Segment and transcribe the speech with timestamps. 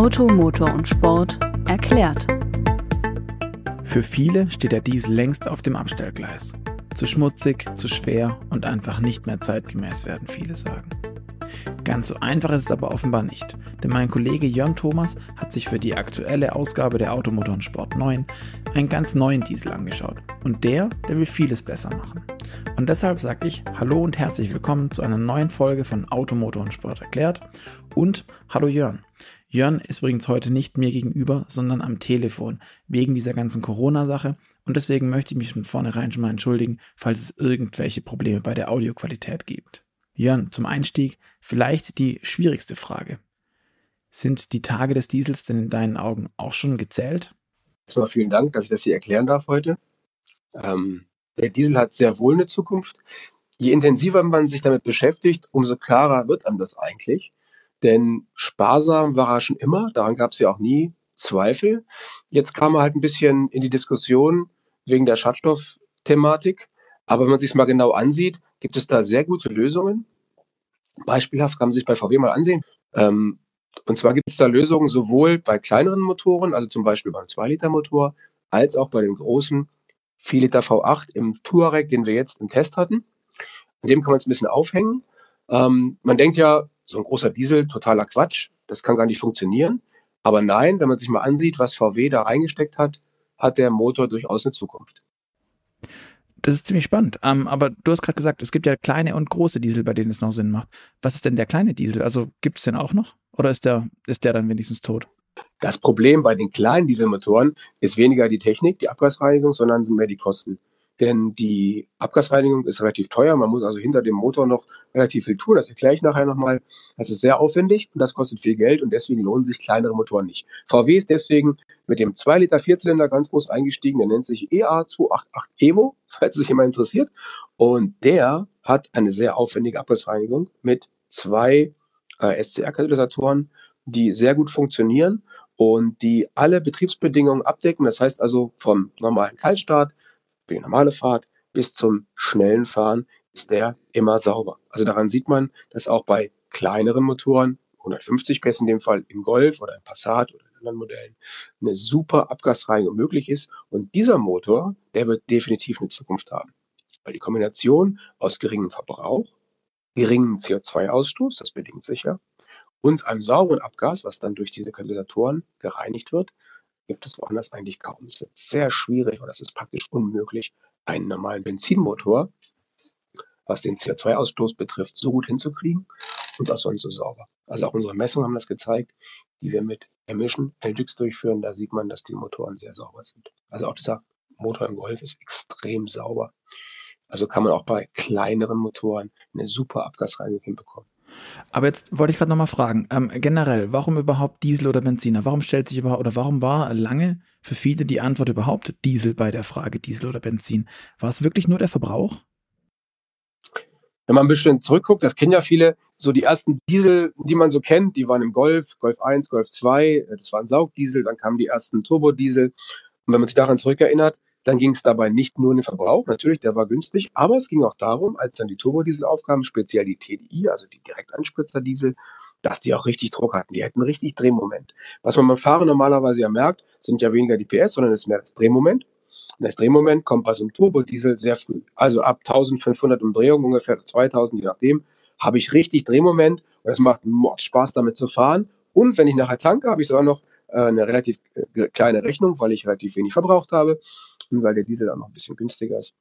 [0.00, 1.38] Auto, Motor und Sport
[1.68, 2.26] erklärt.
[3.84, 6.54] Für viele steht der Diesel längst auf dem Abstellgleis.
[6.94, 10.88] Zu schmutzig, zu schwer und einfach nicht mehr zeitgemäß werden viele sagen.
[11.84, 15.68] Ganz so einfach ist es aber offenbar nicht, denn mein Kollege Jörn Thomas hat sich
[15.68, 18.24] für die aktuelle Ausgabe der Automotor und Sport 9
[18.72, 20.22] einen ganz neuen Diesel angeschaut.
[20.44, 22.22] Und der, der will vieles besser machen.
[22.78, 26.72] Und deshalb sage ich Hallo und herzlich willkommen zu einer neuen Folge von Automotor und
[26.72, 27.42] Sport erklärt
[27.94, 29.04] und Hallo Jörn.
[29.52, 34.36] Jörn ist übrigens heute nicht mir gegenüber, sondern am Telefon, wegen dieser ganzen Corona-Sache.
[34.64, 38.54] Und deswegen möchte ich mich von vornherein schon mal entschuldigen, falls es irgendwelche Probleme bei
[38.54, 39.84] der Audioqualität gibt.
[40.14, 43.18] Jörn, zum Einstieg vielleicht die schwierigste Frage.
[44.08, 47.34] Sind die Tage des Diesels denn in deinen Augen auch schon gezählt?
[47.86, 49.78] Erstmal vielen Dank, dass ich das hier erklären darf heute.
[50.54, 51.06] Ähm,
[51.38, 52.98] der Diesel hat sehr wohl eine Zukunft.
[53.58, 57.32] Je intensiver man sich damit beschäftigt, umso klarer wird einem das eigentlich.
[57.82, 61.84] Denn sparsam war er schon immer, daran gab es ja auch nie Zweifel.
[62.30, 64.48] Jetzt kam er halt ein bisschen in die Diskussion
[64.86, 66.68] wegen der Schadstoffthematik.
[67.06, 70.06] Aber wenn man sich mal genau ansieht, gibt es da sehr gute Lösungen.
[71.06, 72.62] Beispielhaft kann man sich bei VW mal ansehen.
[72.94, 73.38] Ähm,
[73.86, 78.14] und zwar gibt es da Lösungen sowohl bei kleineren Motoren, also zum Beispiel beim 2-Liter-Motor,
[78.50, 79.68] als auch bei dem großen
[80.18, 83.04] 4 Liter V8 im Touareg, den wir jetzt im Test hatten.
[83.82, 85.02] An dem kann man es ein bisschen aufhängen.
[85.50, 89.82] Ähm, man denkt ja, so ein großer Diesel, totaler Quatsch, das kann gar nicht funktionieren.
[90.22, 93.00] Aber nein, wenn man sich mal ansieht, was VW da reingesteckt hat,
[93.38, 95.02] hat der Motor durchaus eine Zukunft.
[96.42, 97.18] Das ist ziemlich spannend.
[97.22, 100.10] Ähm, aber du hast gerade gesagt, es gibt ja kleine und große Diesel, bei denen
[100.10, 100.68] es noch Sinn macht.
[101.02, 102.02] Was ist denn der kleine Diesel?
[102.02, 103.16] Also gibt es den auch noch?
[103.32, 105.08] Oder ist der, ist der dann wenigstens tot?
[105.60, 110.06] Das Problem bei den kleinen Dieselmotoren ist weniger die Technik, die Abgasreinigung, sondern sind mehr
[110.06, 110.58] die Kosten.
[111.00, 113.34] Denn die Abgasreinigung ist relativ teuer.
[113.34, 115.56] Man muss also hinter dem Motor noch relativ viel tun.
[115.56, 116.60] Das erkläre ich nachher nochmal.
[116.98, 120.26] Das ist sehr aufwendig und das kostet viel Geld und deswegen lohnen sich kleinere Motoren
[120.26, 120.46] nicht.
[120.66, 123.98] VW ist deswegen mit dem 2 Liter Vierzylinder ganz groß eingestiegen.
[123.98, 125.22] Der nennt sich EA288
[125.58, 127.10] Evo, falls es sich jemand interessiert.
[127.56, 131.72] Und der hat eine sehr aufwendige Abgasreinigung mit zwei
[132.18, 133.50] äh, SCR-Katalysatoren,
[133.86, 135.22] die sehr gut funktionieren
[135.56, 137.86] und die alle Betriebsbedingungen abdecken.
[137.86, 139.92] Das heißt also vom normalen Kaltstart
[140.50, 144.58] für die normale Fahrt bis zum schnellen Fahren ist der immer sauber.
[144.68, 149.22] Also daran sieht man, dass auch bei kleineren Motoren, 150 PS in dem Fall im
[149.22, 151.14] Golf oder im Passat oder in anderen Modellen,
[151.60, 153.48] eine super Abgasreinigung möglich ist.
[153.68, 156.52] Und dieser Motor, der wird definitiv eine Zukunft haben.
[157.04, 159.28] Weil die Kombination aus geringem Verbrauch,
[159.94, 162.18] geringem CO2-Ausstoß, das bedingt sich ja,
[162.80, 166.32] und einem sauberen Abgas, was dann durch diese Katalysatoren gereinigt wird,
[166.90, 168.04] gibt es woanders eigentlich kaum.
[168.04, 170.52] Es wird sehr schwierig oder es ist praktisch unmöglich,
[170.84, 172.32] einen normalen Benzinmotor,
[173.46, 175.86] was den CO2-Ausstoß betrifft, so gut hinzukriegen
[176.40, 177.28] und auch sonst so sauber.
[177.46, 178.92] Also auch unsere Messungen haben das gezeigt,
[179.40, 181.42] die wir mit Emission Helix durchführen.
[181.42, 183.30] Da sieht man, dass die Motoren sehr sauber sind.
[183.50, 184.02] Also auch dieser
[184.36, 186.34] Motor im Golf ist extrem sauber.
[187.06, 190.90] Also kann man auch bei kleineren Motoren eine super Abgasreinigung hinbekommen.
[191.50, 195.24] Aber jetzt wollte ich gerade nochmal fragen, ähm, generell, warum überhaupt Diesel oder Benziner?
[195.24, 199.30] Warum stellt sich überhaupt, oder warum war lange für viele die Antwort überhaupt Diesel bei
[199.30, 200.68] der Frage Diesel oder Benzin?
[200.98, 202.18] War es wirklich nur der Verbrauch?
[204.06, 207.50] Wenn man ein bisschen zurückguckt, das kennen ja viele, so die ersten Diesel, die man
[207.50, 211.38] so kennt, die waren im Golf, Golf 1, Golf 2, das waren Saugdiesel, dann kamen
[211.38, 212.46] die ersten Turbodiesel.
[212.46, 216.06] Und wenn man sich daran zurückerinnert, dann ging es dabei nicht nur um den Verbrauch,
[216.06, 219.84] natürlich, der war günstig, aber es ging auch darum, als dann die Turbodiesel aufkamen, speziell
[219.84, 221.94] die TDI, also die Direktanspritzerdiesel,
[222.42, 223.52] dass die auch richtig Druck hatten.
[223.52, 224.72] Die hätten richtig Drehmoment.
[225.02, 228.06] Was man beim Fahren normalerweise ja merkt, sind ja weniger die PS, sondern es ist
[228.06, 228.86] mehr das Drehmoment.
[229.38, 231.60] Und das Drehmoment kommt bei so einem Turbodiesel sehr früh.
[231.74, 234.84] Also ab 1500 Umdrehungen, ungefähr 2000, je nachdem,
[235.18, 238.48] habe ich richtig Drehmoment und es macht Mord Spaß damit zu fahren.
[238.72, 242.40] Und wenn ich nachher tanke, habe ich sogar noch äh, eine relativ äh, kleine Rechnung,
[242.40, 243.78] weil ich relativ wenig verbraucht habe
[244.30, 245.94] und weil der Diesel dann noch ein bisschen günstiger ist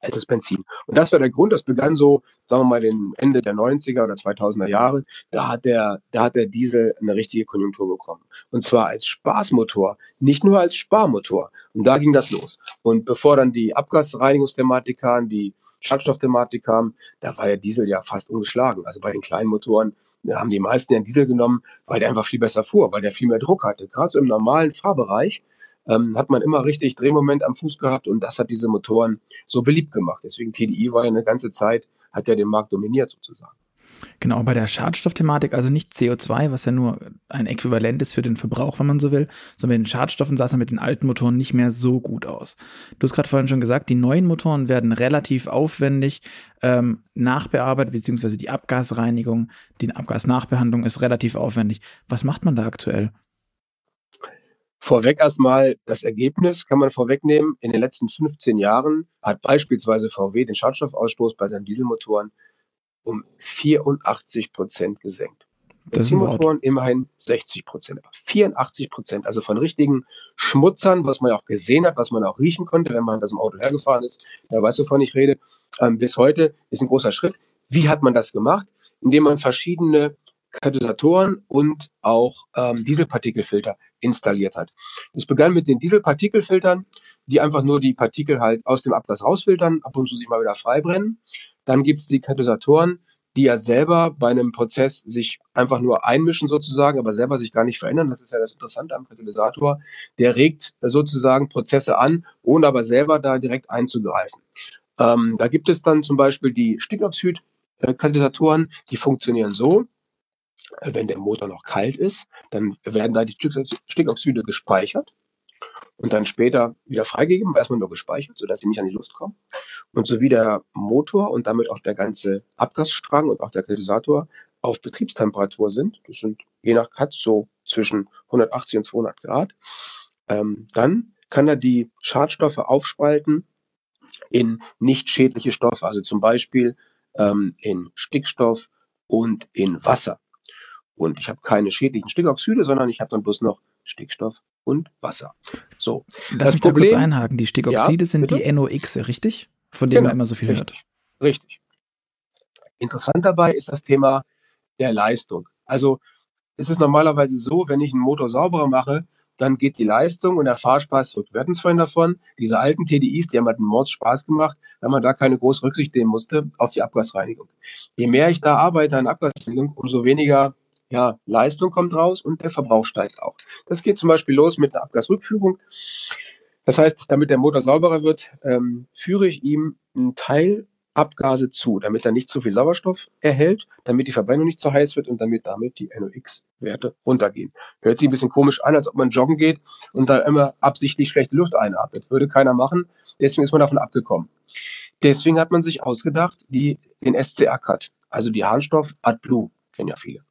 [0.00, 0.64] als das Benzin.
[0.86, 4.04] Und das war der Grund, das begann so, sagen wir mal, den Ende der 90er
[4.04, 5.04] oder 2000er Jahre.
[5.30, 8.22] Da hat der, da hat der Diesel eine richtige Konjunktur bekommen.
[8.50, 11.50] Und zwar als Spaßmotor, nicht nur als Sparmotor.
[11.74, 12.58] Und da ging das los.
[12.82, 18.30] Und bevor dann die Abgasreinigungsthematik kam, die Schadstoffthematik kam, da war der Diesel ja fast
[18.30, 18.86] ungeschlagen.
[18.86, 19.96] Also bei den kleinen Motoren
[20.30, 23.26] haben die meisten den Diesel genommen, weil der einfach viel besser fuhr, weil der viel
[23.26, 23.88] mehr Druck hatte.
[23.88, 25.42] Gerade so im normalen Fahrbereich
[25.86, 29.62] ähm, hat man immer richtig Drehmoment am Fuß gehabt und das hat diese Motoren so
[29.62, 30.22] beliebt gemacht.
[30.24, 33.56] Deswegen TDI war ja eine ganze Zeit, hat ja den Markt dominiert sozusagen.
[34.20, 36.98] Genau, bei der Schadstoffthematik, also nicht CO2, was ja nur
[37.28, 40.44] ein Äquivalent ist für den Verbrauch, wenn man so will, sondern mit den Schadstoffen sah
[40.44, 42.56] es mit den alten Motoren nicht mehr so gut aus.
[42.98, 46.22] Du hast gerade vorhin schon gesagt, die neuen Motoren werden relativ aufwendig
[46.62, 49.50] ähm, nachbearbeitet, beziehungsweise die Abgasreinigung,
[49.80, 51.80] die Abgasnachbehandlung ist relativ aufwendig.
[52.08, 53.12] Was macht man da aktuell?
[54.84, 57.56] Vorweg erstmal das Ergebnis kann man vorwegnehmen.
[57.60, 62.32] In den letzten 15 Jahren hat beispielsweise VW den Schadstoffausstoß bei seinen Dieselmotoren
[63.04, 65.46] um 84 Prozent gesenkt.
[65.84, 71.96] Benzinmotoren immerhin 60 Prozent, 84 Prozent, also von richtigen Schmutzern, was man auch gesehen hat,
[71.96, 74.82] was man auch riechen konnte, wenn man das im Auto hergefahren ist, da weißt du,
[74.82, 75.38] wovon ich rede,
[75.78, 77.36] ähm, bis heute ist ein großer Schritt.
[77.68, 78.66] Wie hat man das gemacht?
[79.00, 80.16] Indem man verschiedene
[80.52, 84.72] Katalysatoren und auch ähm, Dieselpartikelfilter installiert hat.
[85.12, 86.86] Es begann mit den Dieselpartikelfiltern,
[87.26, 90.40] die einfach nur die Partikel halt aus dem Abgas rausfiltern, ab und zu sich mal
[90.40, 91.20] wieder freibrennen.
[91.64, 92.98] Dann gibt es die Katalysatoren,
[93.36, 97.64] die ja selber bei einem Prozess sich einfach nur einmischen sozusagen, aber selber sich gar
[97.64, 98.10] nicht verändern.
[98.10, 99.80] Das ist ja das Interessante am Katalysator.
[100.18, 104.42] Der regt sozusagen Prozesse an, ohne aber selber da direkt einzugreifen.
[104.98, 109.86] Ähm, da gibt es dann zum Beispiel die Stickoxid-Katalysatoren, die funktionieren so.
[110.80, 113.36] Wenn der Motor noch kalt ist, dann werden da die
[113.88, 115.12] Stickoxide gespeichert
[115.96, 119.36] und dann später wieder freigegeben, erstmal nur gespeichert, sodass sie nicht an die Luft kommen.
[119.92, 124.28] Und so wie der Motor und damit auch der ganze Abgasstrang und auch der Katalysator
[124.60, 129.54] auf Betriebstemperatur sind, das sind je nach Cut so zwischen 180 und 200 Grad,
[130.28, 133.46] ähm, dann kann er die Schadstoffe aufspalten
[134.30, 136.76] in nicht schädliche Stoffe, also zum Beispiel
[137.14, 138.68] ähm, in Stickstoff
[139.06, 140.20] und in Wasser.
[140.94, 145.34] Und ich habe keine schädlichen Stickoxide, sondern ich habe dann bloß noch Stickstoff und Wasser.
[145.78, 146.04] So.
[146.30, 147.36] Lass das mich Problem, da kurz einhaken.
[147.38, 149.48] Die Stickoxide ja, sind die NOx, richtig?
[149.70, 150.84] Von denen genau, man immer so viel richtig,
[151.20, 151.28] hört.
[151.28, 151.60] Richtig.
[152.78, 154.24] Interessant dabei ist das Thema
[154.78, 155.48] der Leistung.
[155.64, 156.00] Also
[156.56, 159.06] es ist normalerweise so, wenn ich einen Motor sauberer mache,
[159.36, 161.28] dann geht die Leistung und der Fahrspaß zurück.
[161.32, 164.58] Wir hatten es vorhin davon, diese alten TDIs, die haben halt einen Mords Spaß gemacht,
[164.80, 167.48] weil man da keine große Rücksicht nehmen musste auf die Abgasreinigung.
[167.96, 170.54] Je mehr ich da arbeite an Abgasreinigung, umso weniger
[170.92, 173.34] ja, Leistung kommt raus und der Verbrauch steigt auch.
[173.64, 175.58] Das geht zum Beispiel los mit der Abgasrückführung.
[176.66, 181.78] Das heißt, damit der Motor sauberer wird, ähm, führe ich ihm einen Teil Abgase zu,
[181.78, 185.18] damit er nicht zu viel Sauerstoff erhält, damit die Verbrennung nicht zu heiß wird und
[185.22, 187.54] damit damit die NOx-Werte runtergehen.
[187.80, 189.62] Hört sich ein bisschen komisch an, als ob man joggen geht
[189.94, 192.10] und da immer absichtlich schlechte Luft einatmet.
[192.10, 192.90] Würde keiner machen.
[193.18, 194.28] Deswegen ist man davon abgekommen.
[195.02, 200.22] Deswegen hat man sich ausgedacht, die, den SCR-Cut, also die Harnstoff AdBlue, kennen ja viele.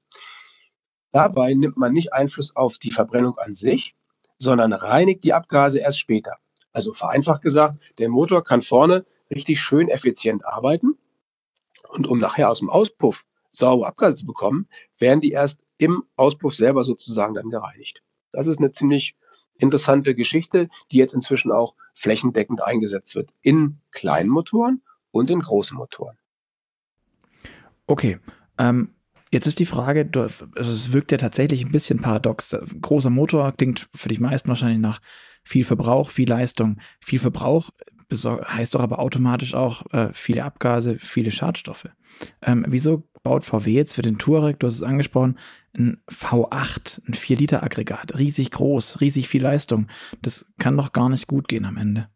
[1.11, 3.95] Dabei nimmt man nicht Einfluss auf die Verbrennung an sich,
[4.37, 6.37] sondern reinigt die Abgase erst später.
[6.71, 10.97] Also vereinfacht gesagt, der Motor kann vorne richtig schön effizient arbeiten
[11.89, 14.67] und um nachher aus dem Auspuff saubere Abgase zu bekommen,
[14.97, 18.01] werden die erst im Auspuff selber sozusagen dann gereinigt.
[18.31, 19.15] Das ist eine ziemlich
[19.55, 24.81] interessante Geschichte, die jetzt inzwischen auch flächendeckend eingesetzt wird in kleinen Motoren
[25.11, 26.17] und in großen Motoren.
[27.87, 28.19] Okay,
[28.57, 28.95] ähm,
[29.31, 32.55] Jetzt ist die Frage, also es wirkt ja tatsächlich ein bisschen paradox.
[32.81, 34.99] Großer Motor klingt für die meisten wahrscheinlich nach
[35.43, 36.77] viel Verbrauch, viel Leistung.
[36.99, 37.69] Viel Verbrauch
[38.11, 41.87] heißt doch aber automatisch auch äh, viele Abgase, viele Schadstoffe.
[42.41, 45.37] Ähm, wieso baut VW jetzt für den Touareg, du hast es angesprochen,
[45.73, 49.87] ein V8, ein 4-Liter-Aggregat, riesig groß, riesig viel Leistung.
[50.21, 52.09] Das kann doch gar nicht gut gehen am Ende.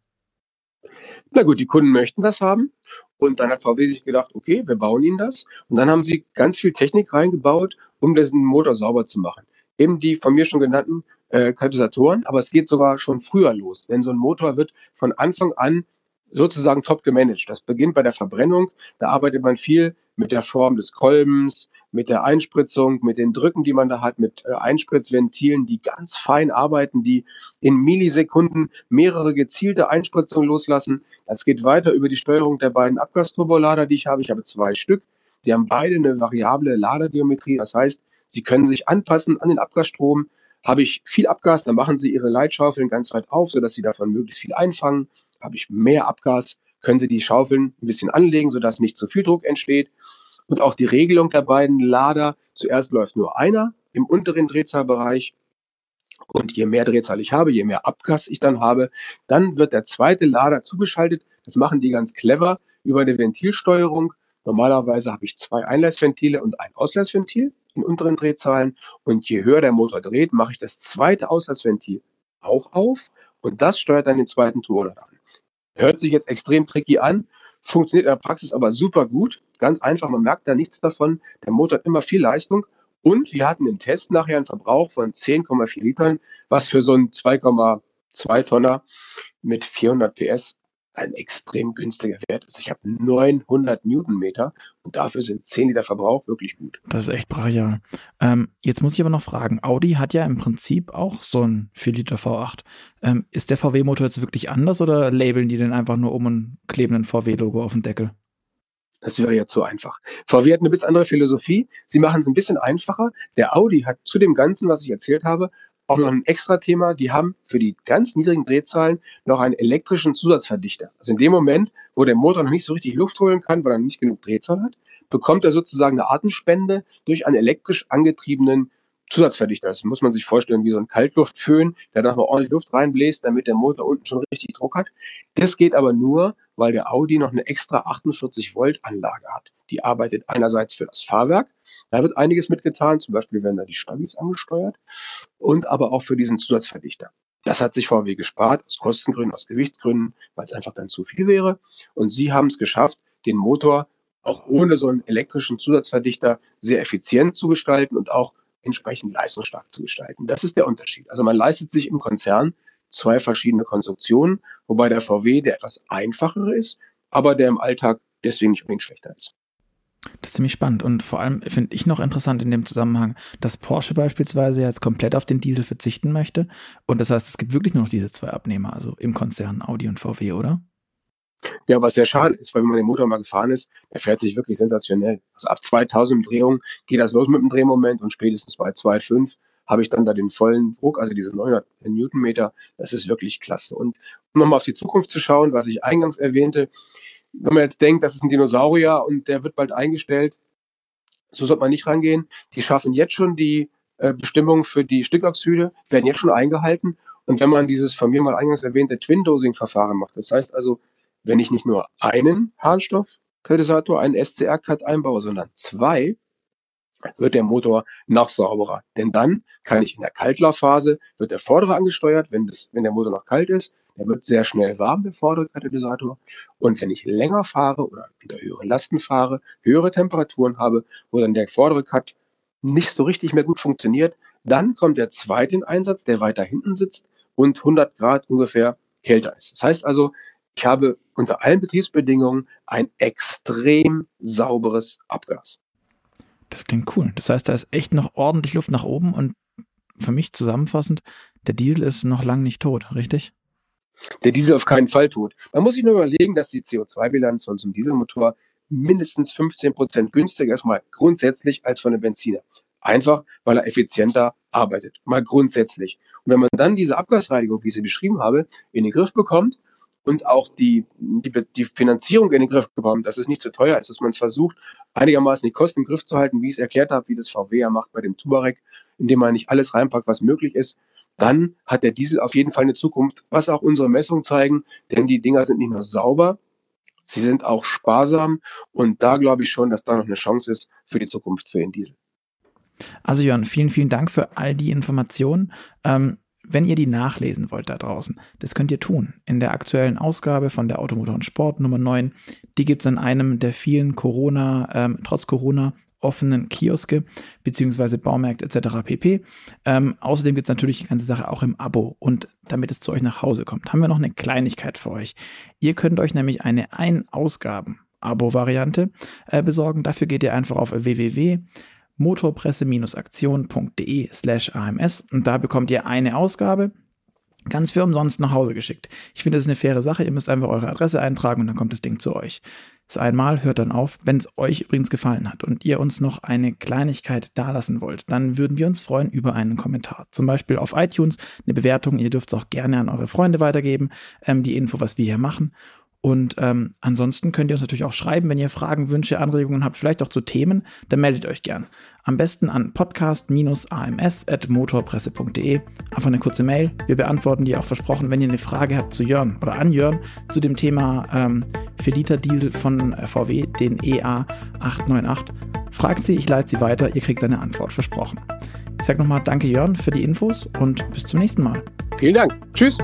[1.31, 2.71] Na gut, die Kunden möchten das haben.
[3.25, 5.45] Und dann hat VW sich gedacht, okay, wir bauen ihnen das.
[5.69, 9.45] Und dann haben sie ganz viel Technik reingebaut, um diesen Motor sauber zu machen.
[9.77, 13.87] Eben die von mir schon genannten äh, Katalysatoren, aber es geht sogar schon früher los.
[13.87, 15.85] Denn so ein Motor wird von Anfang an
[16.35, 17.45] sozusagen top gemanagt.
[17.47, 18.69] Das beginnt bei der Verbrennung.
[18.99, 23.63] Da arbeitet man viel mit der Form des Kolbens, mit der Einspritzung, mit den Drücken,
[23.63, 27.23] die man da hat, mit äh, Einspritzventilen, die ganz fein arbeiten, die
[27.61, 31.05] in Millisekunden mehrere gezielte Einspritzungen loslassen.
[31.25, 34.21] Das geht weiter über die Steuerung der beiden Abgasturbolader, die ich habe.
[34.21, 35.03] Ich habe zwei Stück.
[35.45, 37.57] Die haben beide eine variable Ladergeometrie.
[37.57, 40.27] Das heißt, sie können sich anpassen an den Abgasstrom.
[40.65, 44.11] Habe ich viel Abgas, dann machen sie ihre Leitschaufeln ganz weit auf, sodass sie davon
[44.11, 45.07] möglichst viel einfangen
[45.45, 49.23] habe ich mehr Abgas, können Sie die Schaufeln ein bisschen anlegen, sodass nicht zu viel
[49.23, 49.89] Druck entsteht.
[50.47, 52.37] Und auch die Regelung der beiden Lader.
[52.53, 55.33] Zuerst läuft nur einer im unteren Drehzahlbereich.
[56.27, 58.91] Und je mehr Drehzahl ich habe, je mehr Abgas ich dann habe,
[59.27, 61.25] dann wird der zweite Lader zugeschaltet.
[61.43, 64.13] Das machen die ganz clever über eine Ventilsteuerung.
[64.45, 68.77] Normalerweise habe ich zwei Einlassventile und ein Auslassventil in unteren Drehzahlen.
[69.03, 72.01] Und je höher der Motor dreht, mache ich das zweite Auslassventil
[72.41, 73.11] auch auf.
[73.41, 75.14] Und das steuert dann den zweiten Turbolader an.
[75.75, 77.27] Hört sich jetzt extrem tricky an.
[77.61, 79.41] funktioniert in der Praxis aber super gut.
[79.59, 81.21] Ganz einfach, man merkt da nichts davon.
[81.45, 82.65] Der Motor hat immer viel Leistung.
[83.01, 87.09] Und wir hatten im Test nachher einen Verbrauch von 10,4 Litern, was für so einen
[87.09, 88.83] 2,2 Tonner
[89.41, 90.55] mit 400 PS
[90.95, 92.59] ein extrem günstiger Wert ist.
[92.59, 96.79] Ich habe 900 Newtonmeter und dafür sind 10 Liter Verbrauch wirklich gut.
[96.87, 97.81] Das ist echt brachial.
[98.19, 101.69] Ähm, jetzt muss ich aber noch fragen, Audi hat ja im Prinzip auch so einen
[101.73, 102.59] 4 Liter V8.
[103.01, 106.57] Ähm, ist der VW-Motor jetzt wirklich anders oder labeln die den einfach nur um und
[106.67, 108.11] kleben ein VW-Logo auf den Deckel?
[109.01, 109.99] Das wäre ja zu einfach.
[110.25, 111.69] VW hat eine bisschen andere Philosophie.
[111.85, 113.11] Sie machen es ein bisschen einfacher.
[113.37, 115.51] Der Audi hat zu dem Ganzen, was ich erzählt habe,
[115.87, 116.93] auch noch ein extra Thema.
[116.93, 120.91] Die haben für die ganz niedrigen Drehzahlen noch einen elektrischen Zusatzverdichter.
[120.99, 123.73] Also in dem Moment, wo der Motor noch nicht so richtig Luft holen kann, weil
[123.73, 124.77] er nicht genug Drehzahl hat,
[125.09, 128.71] bekommt er sozusagen eine Atemspende durch einen elektrisch angetriebenen
[129.09, 129.67] Zusatzverdichter.
[129.67, 133.47] Das muss man sich vorstellen wie so ein Kaltluftföhn, der dann ordentlich Luft reinbläst, damit
[133.47, 134.87] der Motor unten schon richtig Druck hat.
[135.35, 139.53] Das geht aber nur, weil der Audi noch eine extra 48 Volt Anlage hat.
[139.69, 141.47] Die arbeitet einerseits für das Fahrwerk,
[141.91, 144.75] da wird einiges mitgetan, zum Beispiel werden da die Stabis angesteuert
[145.37, 147.11] und aber auch für diesen Zusatzverdichter.
[147.43, 151.27] Das hat sich VW gespart, aus Kostengründen, aus Gewichtsgründen, weil es einfach dann zu viel
[151.27, 151.59] wäre.
[151.93, 153.87] Und sie haben es geschafft, den Motor
[154.23, 159.83] auch ohne so einen elektrischen Zusatzverdichter sehr effizient zu gestalten und auch entsprechend leistungsstark zu
[159.83, 160.25] gestalten.
[160.25, 161.09] Das ist der Unterschied.
[161.11, 162.55] Also man leistet sich im Konzern
[162.89, 166.79] zwei verschiedene Konstruktionen, wobei der VW der etwas einfachere ist,
[167.11, 169.35] aber der im Alltag deswegen nicht unbedingt schlechter ist.
[170.21, 170.83] Das ist ziemlich spannend.
[170.83, 175.15] Und vor allem finde ich noch interessant in dem Zusammenhang, dass Porsche beispielsweise jetzt komplett
[175.15, 176.47] auf den Diesel verzichten möchte.
[176.85, 179.87] Und das heißt, es gibt wirklich nur noch diese zwei Abnehmer, also im Konzern Audi
[179.87, 180.61] und VW, oder?
[181.67, 184.19] Ja, was sehr schade ist, weil wenn man den Motor mal gefahren ist, der fährt
[184.19, 185.21] sich wirklich sensationell.
[185.33, 189.81] Also ab 2000 Umdrehungen geht das los mit dem Drehmoment und spätestens bei 2,5 habe
[189.81, 192.53] ich dann da den vollen Druck, also diese 900 Newtonmeter.
[192.77, 193.75] Das ist wirklich klasse.
[193.75, 193.97] Und
[194.33, 196.69] um nochmal auf die Zukunft zu schauen, was ich eingangs erwähnte,
[197.41, 200.39] wenn man jetzt denkt, das ist ein Dinosaurier und der wird bald eingestellt,
[201.31, 202.27] so sollte man nicht rangehen.
[202.53, 206.97] Die schaffen jetzt schon die äh, Bestimmungen für die Stickoxide, werden jetzt schon eingehalten.
[207.25, 210.79] Und wenn man dieses von mir mal eingangs erwähnte Twin-Dosing-Verfahren macht, das heißt also,
[211.23, 216.17] wenn ich nicht nur einen Harnstoffkatalysator, einen SCR-Cut einbaue, sondern zwei,
[217.17, 218.83] wird der Motor noch sauberer.
[218.97, 222.91] Denn dann kann ich in der Kaltlaufphase, wird der vordere angesteuert, wenn, das, wenn der
[222.91, 226.17] Motor noch kalt ist, der wird sehr schnell warm, der vordere Katalysator.
[226.59, 231.33] Und wenn ich länger fahre oder unter höheren Lasten fahre, höhere Temperaturen habe, wo dann
[231.33, 232.15] der vordere Cut
[232.61, 236.75] nicht so richtig mehr gut funktioniert, dann kommt der zweite in Einsatz, der weiter hinten
[236.75, 239.53] sitzt und 100 Grad ungefähr kälter ist.
[239.53, 240.11] Das heißt also,
[240.57, 245.59] ich habe unter allen Betriebsbedingungen ein extrem sauberes Abgas.
[246.49, 247.11] Das klingt cool.
[247.15, 249.33] Das heißt, da ist echt noch ordentlich Luft nach oben und
[249.97, 251.01] für mich zusammenfassend,
[251.47, 253.33] der Diesel ist noch lang nicht tot, richtig?
[254.23, 255.35] der Diesel auf keinen Fall tut.
[255.53, 258.35] Man muss sich nur überlegen, dass die CO2-Bilanz von so einem Dieselmotor
[258.69, 262.39] mindestens 15 Prozent günstiger ist, mal grundsätzlich als von einem Benziner.
[262.81, 264.97] Einfach, weil er effizienter arbeitet.
[265.05, 265.99] Mal grundsätzlich.
[266.23, 269.59] Und wenn man dann diese Abgasreinigung, wie ich sie beschrieben habe, in den Griff bekommt
[270.05, 273.53] und auch die, die, die Finanzierung in den Griff bekommt, dass es nicht zu so
[273.53, 274.55] teuer ist, dass man es versucht,
[274.93, 277.57] einigermaßen die Kosten im Griff zu halten, wie ich es erklärt habe, wie das VW
[277.57, 278.61] ja macht bei dem Tubarek,
[278.97, 280.77] indem man nicht alles reinpackt, was möglich ist,
[281.17, 285.07] dann hat der Diesel auf jeden Fall eine Zukunft, was auch unsere Messungen zeigen, denn
[285.07, 286.39] die Dinger sind nicht nur sauber,
[287.05, 290.69] sie sind auch sparsam und da glaube ich schon, dass da noch eine Chance ist
[290.85, 291.95] für die Zukunft für den Diesel.
[293.03, 295.53] Also Jörn, vielen, vielen Dank für all die Informationen.
[295.83, 299.15] Ähm, wenn ihr die nachlesen wollt da draußen, das könnt ihr tun.
[299.25, 302.11] In der aktuellen Ausgabe von der Automotor und Sport Nummer 9,
[302.57, 307.03] die gibt es in einem der vielen Corona, ähm, trotz Corona offenen Kioske
[307.43, 308.83] beziehungsweise Baumärkte etc.
[308.83, 309.21] pp.
[309.65, 312.91] Ähm, außerdem gibt es natürlich die ganze Sache auch im Abo und damit es zu
[312.91, 315.15] euch nach Hause kommt, haben wir noch eine Kleinigkeit für euch.
[315.59, 318.91] Ihr könnt euch nämlich eine Ein-Ausgaben Abo-Variante
[319.25, 319.81] äh, besorgen.
[319.81, 321.39] Dafür geht ihr einfach auf www
[321.97, 326.71] motorpresse-aktion.de slash AMS und da bekommt ihr eine Ausgabe
[327.49, 328.89] ganz für umsonst nach Hause geschickt.
[329.13, 330.03] Ich finde, das ist eine faire Sache.
[330.03, 332.41] Ihr müsst einfach eure Adresse eintragen und dann kommt das Ding zu euch.
[332.87, 333.97] Das einmal hört dann auf.
[334.03, 338.37] Wenn es euch übrigens gefallen hat und ihr uns noch eine Kleinigkeit dalassen wollt, dann
[338.37, 340.07] würden wir uns freuen über einen Kommentar.
[340.11, 341.97] Zum Beispiel auf iTunes eine Bewertung.
[341.97, 343.89] Ihr dürft es auch gerne an eure Freunde weitergeben,
[344.23, 345.53] ähm, die Info, was wir hier machen.
[346.05, 349.75] Und ähm, ansonsten könnt ihr uns natürlich auch schreiben, wenn ihr Fragen, Wünsche, Anregungen habt,
[349.75, 351.65] vielleicht auch zu Themen, dann meldet euch gern.
[352.03, 355.61] Am besten an podcast-ams.motorpresse.de.
[355.95, 356.69] Einfach eine kurze Mail.
[356.85, 359.97] Wir beantworten die auch versprochen, wenn ihr eine Frage habt zu Jörn oder an Jörn
[360.29, 361.43] zu dem Thema ähm,
[361.81, 364.27] 4 Liter Diesel von VW, den EA
[364.59, 365.33] 898.
[365.71, 368.21] Fragt sie, ich leite sie weiter, ihr kriegt eine Antwort, versprochen.
[368.79, 371.63] Ich sage nochmal Danke Jörn für die Infos und bis zum nächsten Mal.
[371.97, 372.37] Vielen Dank.
[372.53, 372.77] Tschüss.